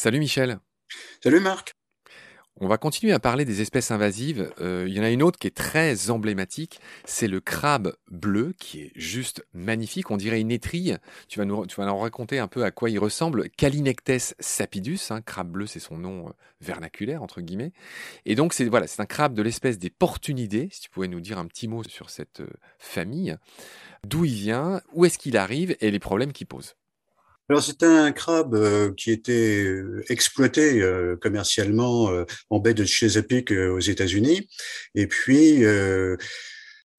[0.00, 0.58] Salut Michel.
[1.22, 1.79] Salut Marc.
[2.56, 4.52] On va continuer à parler des espèces invasives.
[4.60, 8.54] Euh, il y en a une autre qui est très emblématique, c'est le crabe bleu,
[8.58, 10.10] qui est juste magnifique.
[10.10, 10.98] On dirait une étrille.
[11.28, 13.48] Tu vas nous, tu vas nous raconter un peu à quoi il ressemble.
[13.50, 17.72] Calinectes sapidus, hein, crabe bleu, c'est son nom euh, vernaculaire entre guillemets.
[18.26, 20.68] Et donc c'est voilà, c'est un crabe de l'espèce des portunidés.
[20.70, 23.36] Si tu pouvais nous dire un petit mot sur cette euh, famille,
[24.04, 26.74] d'où il vient, où est-ce qu'il arrive et les problèmes qu'il pose.
[27.50, 32.08] Alors c'est un crabe euh, qui était euh, exploité euh, commercialement
[32.48, 34.48] en baie de Chesapeake aux États-Unis.
[34.94, 35.64] Et puis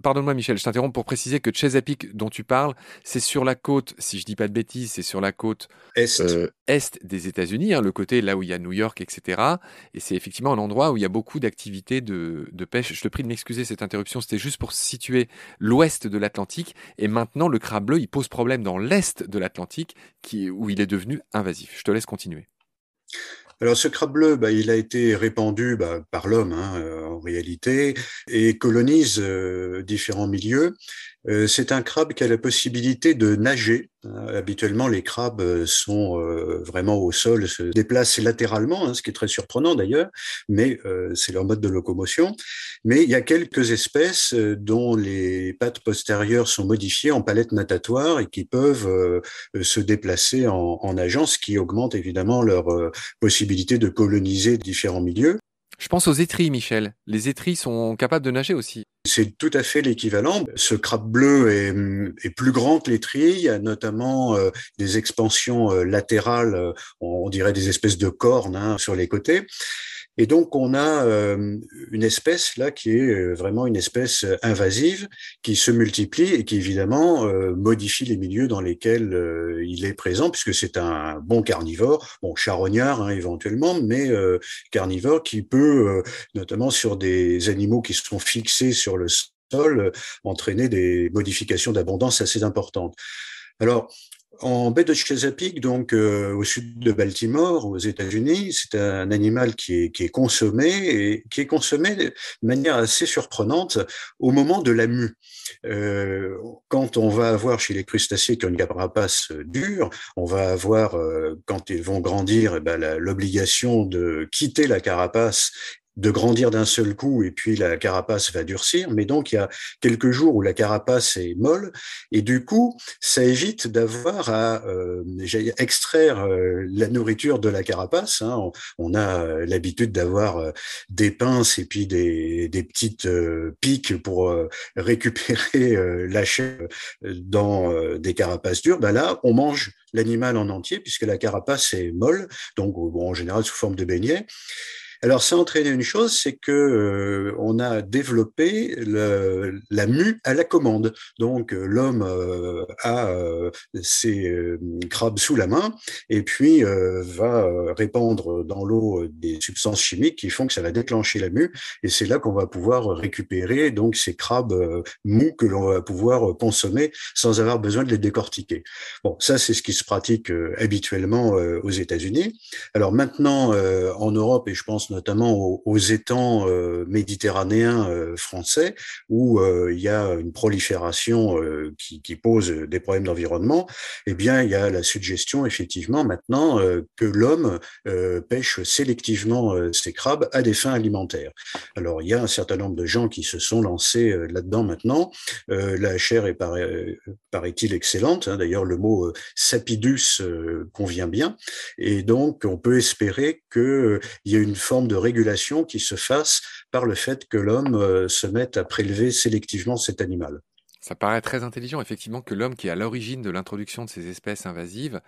[0.01, 2.73] Pardonne-moi Michel, je t'interromps pour préciser que Chesapeake dont tu parles,
[3.03, 6.19] c'est sur la côte, si je dis pas de bêtises, c'est sur la côte est,
[6.21, 9.41] euh, est des États-Unis, hein, le côté là où il y a New York, etc.
[9.93, 12.93] Et c'est effectivement un endroit où il y a beaucoup d'activités de, pêche.
[12.93, 15.29] Je te prie de m'excuser cette interruption, c'était juste pour situer
[15.59, 16.75] l'ouest de l'Atlantique.
[16.97, 19.95] Et maintenant, le crabe bleu, il pose problème dans l'est de l'Atlantique,
[20.33, 21.75] où il est devenu invasif.
[21.77, 22.47] Je te laisse continuer.
[23.61, 27.19] Alors ce crabe bleu, bah, il a été répandu bah, par l'homme hein, euh, en
[27.19, 27.93] réalité
[28.27, 30.73] et colonise euh, différents milieux.
[31.29, 33.89] Euh, c'est un crabe qui a la possibilité de nager.
[34.05, 34.27] Hein.
[34.29, 39.11] Habituellement, les crabes euh, sont euh, vraiment au sol, se déplacent latéralement, hein, ce qui
[39.11, 40.09] est très surprenant d'ailleurs,
[40.49, 40.79] mais
[41.13, 42.35] c'est leur mode de locomotion.
[42.83, 48.19] Mais il y a quelques espèces dont les pattes postérieures sont modifiées en palettes natatoires
[48.19, 49.21] et qui peuvent
[49.61, 55.40] se déplacer en, en nageant, ce qui augmente évidemment leur possibilité de coloniser différents milieux.
[55.81, 56.93] Je pense aux étris, Michel.
[57.07, 58.85] Les étris sont capables de nager aussi.
[59.03, 60.45] C'est tout à fait l'équivalent.
[60.55, 63.31] Ce crabe bleu est, plus grand que l'étri.
[63.31, 68.09] Il y a notamment euh, des expansions euh, latérales, euh, on dirait des espèces de
[68.09, 69.47] cornes hein, sur les côtés.
[70.21, 71.57] Et donc, on a euh,
[71.91, 75.09] une espèce là qui est euh, vraiment une espèce euh, invasive,
[75.41, 80.53] qui se multiplie et qui évidemment modifie les milieux dans lesquels il est présent, puisque
[80.53, 84.11] c'est un bon carnivore, bon charognard hein, éventuellement, mais
[84.71, 86.03] carnivore qui peut,
[86.35, 89.07] notamment sur des animaux qui sont fixés sur le
[89.51, 89.91] sol,
[90.23, 92.95] entraîner des modifications d'abondance assez importantes.
[93.59, 93.91] Alors,
[94.39, 99.55] en baie de Chesapeake, donc euh, au sud de Baltimore, aux États-Unis, c'est un animal
[99.55, 103.79] qui est, qui est, consommé et qui est consommé de manière assez surprenante
[104.19, 105.15] au moment de la mue.
[105.65, 106.37] Euh,
[106.69, 110.95] quand on va avoir chez les crustacés qui ont une carapace dure, on va avoir,
[110.95, 115.51] euh, quand ils vont grandir, eh ben, l'obligation de quitter la carapace
[115.97, 118.89] de grandir d'un seul coup et puis la carapace va durcir.
[118.91, 119.49] Mais donc il y a
[119.81, 121.71] quelques jours où la carapace est molle
[122.11, 125.03] et du coup ça évite d'avoir à euh,
[125.57, 128.21] extraire euh, la nourriture de la carapace.
[128.21, 128.51] Hein.
[128.77, 130.51] On, a euh, l'habitude d'avoir euh,
[130.89, 133.07] des pinces et puis des, petites
[133.59, 134.33] piques pour
[134.75, 135.75] récupérer
[136.07, 136.59] la chair
[137.01, 138.79] dans des carapaces dures.
[138.79, 143.13] Ben là on mange l'animal en entier puisque la carapace est molle, donc bon, en
[143.13, 144.27] général sous forme de beignet.
[145.03, 150.19] Alors, ça a entraîné une chose, c'est que euh, on a développé le, la mue
[150.23, 150.93] à la commande.
[151.17, 153.11] Donc, euh, l'homme euh, a
[153.81, 154.31] ses
[154.91, 155.73] crabes sous la main
[156.09, 161.19] et puis va répandre dans l'eau des substances chimiques qui font que ça va déclencher
[161.19, 161.51] la mue.
[161.83, 166.37] Et c'est là qu'on va pouvoir récupérer donc ces crabes mous que l'on va pouvoir
[166.37, 168.63] consommer sans avoir besoin de les décortiquer.
[169.03, 172.39] Bon, ça c'est ce qui se pratique habituellement aux États-Unis.
[172.73, 178.75] Alors maintenant en Europe et je pense notamment aux, étangs euh, méditerranéens euh, français,
[179.09, 181.37] où euh, il y a une prolifération
[181.77, 183.67] qui, pose des problèmes d'environnement,
[184.05, 186.59] eh bien, il y a la suggestion, effectivement, maintenant,
[186.97, 187.57] que l'homme
[188.29, 191.31] pêche sélectivement ces crabes à des fins alimentaires.
[191.77, 195.11] Alors, il y a un certain nombre de gens qui se sont lancés là-dedans maintenant.
[195.47, 196.37] la chair est,
[197.31, 198.27] paraît-il, excellente.
[198.27, 198.37] Hein.
[198.37, 200.21] D'ailleurs, le mot sapidus
[200.73, 201.37] convient bien.
[201.77, 206.41] Et donc, on peut espérer qu'il y ait une forme de régulation qui se fasse
[206.71, 210.41] par le fait que l'homme euh, se mette à prélever sélectivement cet animal.
[210.79, 214.07] Ça paraît très intelligent, effectivement, que l'homme qui est à l'origine de l'introduction de ces
[214.09, 214.99] espèces invasives,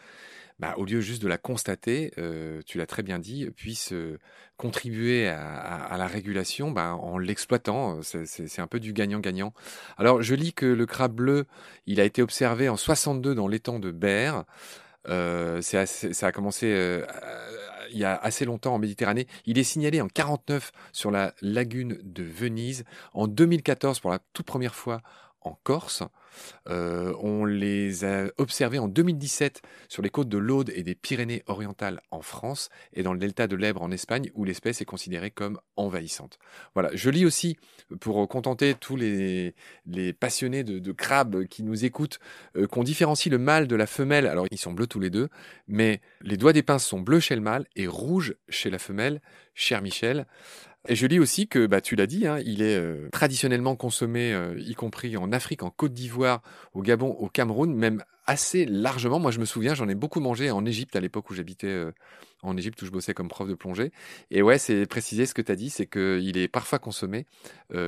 [0.60, 4.20] bah, au lieu juste de la constater, euh, tu l'as très bien dit, puisse euh,
[4.56, 8.02] contribuer à, la régulation bah, en l'exploitant.
[8.04, 9.54] C'est un peu du gagnant-gagnant.
[9.98, 11.46] Alors, je lis que le crabe bleu,
[11.88, 14.46] il a été observé en 62 dans l'étang de Berre.
[15.08, 17.02] ça a commencé
[17.94, 19.28] il y a assez longtemps en Méditerranée.
[19.46, 24.46] Il est signalé en 49 sur la lagune de Venise, en 2014 pour la toute
[24.46, 25.02] première fois
[25.44, 26.04] en Corse.
[26.70, 32.02] Euh, on les a observés en 2017 sur les côtes de l'Aude et des Pyrénées-Orientales
[32.12, 35.60] en France et dans le delta de l'Èbre en Espagne où l'espèce est considérée comme
[35.76, 36.40] envahissante.
[36.74, 37.58] Voilà, je lis aussi
[38.00, 39.54] pour contenter tous les,
[40.20, 42.20] passionnés de, crabes qui nous écoutent
[42.56, 44.28] euh, qu'on différencie le mâle de la femelle.
[44.28, 45.30] Alors ils sont bleus tous les deux,
[45.68, 49.22] mais les doigts des pinces sont bleus chez le mâle et rouges chez la femelle,
[49.54, 50.26] cher Michel.
[50.88, 54.34] Et je lis aussi que, bah, tu l'as dit, hein, il est euh, traditionnellement consommé,
[54.34, 56.42] euh, y compris en Afrique, en Côte d'Ivoire,
[56.74, 59.18] au Gabon, au Cameroun, même assez largement.
[59.18, 61.94] Moi, je me souviens, j'en ai beaucoup mangé en Égypte à l'époque où j'habitais euh,
[62.42, 63.94] en Égypte, où je bossais comme prof de plongée.
[64.30, 67.26] Et ouais, c'est précisé ce que tu as dit, c'est qu'il est parfois consommé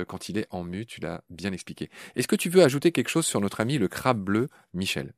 [0.08, 1.90] quand il est en mue, tu l'as bien expliqué.
[2.16, 5.12] Est-ce que tu veux ajouter quelque chose sur notre ami le crabe bleu, Michel?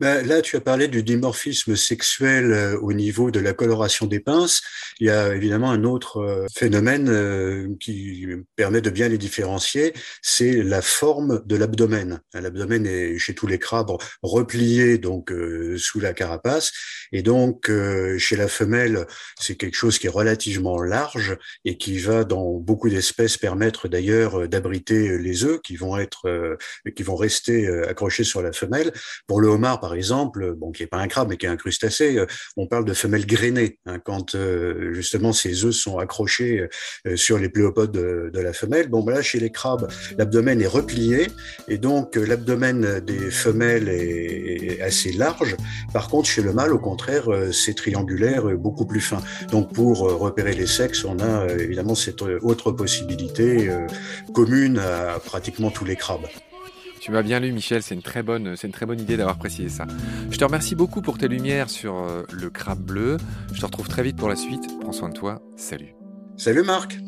[0.00, 4.18] Ben, là, tu as parlé du dimorphisme sexuel euh, au niveau de la coloration des
[4.18, 4.60] pinces.
[4.98, 8.26] Il y a évidemment un autre euh, phénomène euh, qui
[8.56, 12.20] permet de bien les différencier, c'est la forme de l'abdomen.
[12.32, 13.92] L'abdomen est chez tous les crabes
[14.22, 15.32] replié donc
[15.76, 16.72] sous la carapace,
[17.12, 17.70] et donc
[18.18, 19.06] chez la femelle,
[19.38, 24.48] c'est quelque chose qui est relativement large et qui va dans beaucoup d'espèces permettre d'ailleurs
[24.48, 26.56] d'abriter les œufs qui vont être
[26.94, 28.92] qui vont rester accrochés sur la femelle.
[29.26, 31.58] Pour le homard par exemple, bon, qui est pas un crabe, mais qui est un
[31.58, 32.24] crustacé, euh,
[32.56, 36.66] on parle de femelles grainées, hein, quand euh, justement ces œufs sont accrochés
[37.06, 38.88] euh, sur les pléopodes de, la femelle.
[38.88, 39.86] Bon, ben là, chez les crabes,
[40.16, 41.26] l'abdomen est replié,
[41.68, 45.54] et donc l'abdomen des femelles est, assez large.
[45.92, 49.22] Par contre, chez le mâle, au contraire, c'est triangulaire, beaucoup plus fin.
[49.50, 53.70] Donc, pour repérer les sexes, on a évidemment cette autre possibilité
[54.32, 56.26] commune à pratiquement tous les crabes.
[57.00, 57.82] Tu m'as bien lu, Michel.
[57.82, 59.86] C'est une très bonne, c'est une très bonne idée d'avoir précisé ça.
[60.30, 63.18] Je te remercie beaucoup pour tes lumières sur euh, le crabe bleu.
[63.52, 64.62] Je te retrouve très vite pour la suite.
[64.80, 65.42] Prends soin de toi.
[65.56, 65.94] Salut.
[66.36, 66.98] Salut, Marc.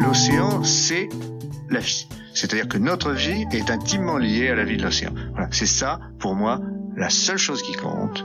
[0.00, 1.08] L'océan, c'est
[1.70, 2.08] la vie.
[2.34, 5.12] C'est-à-dire que notre vie est intimement liée à la vie de l'océan.
[5.32, 5.48] Voilà.
[5.50, 6.60] C'est ça, pour moi,
[6.96, 8.24] la seule chose qui compte.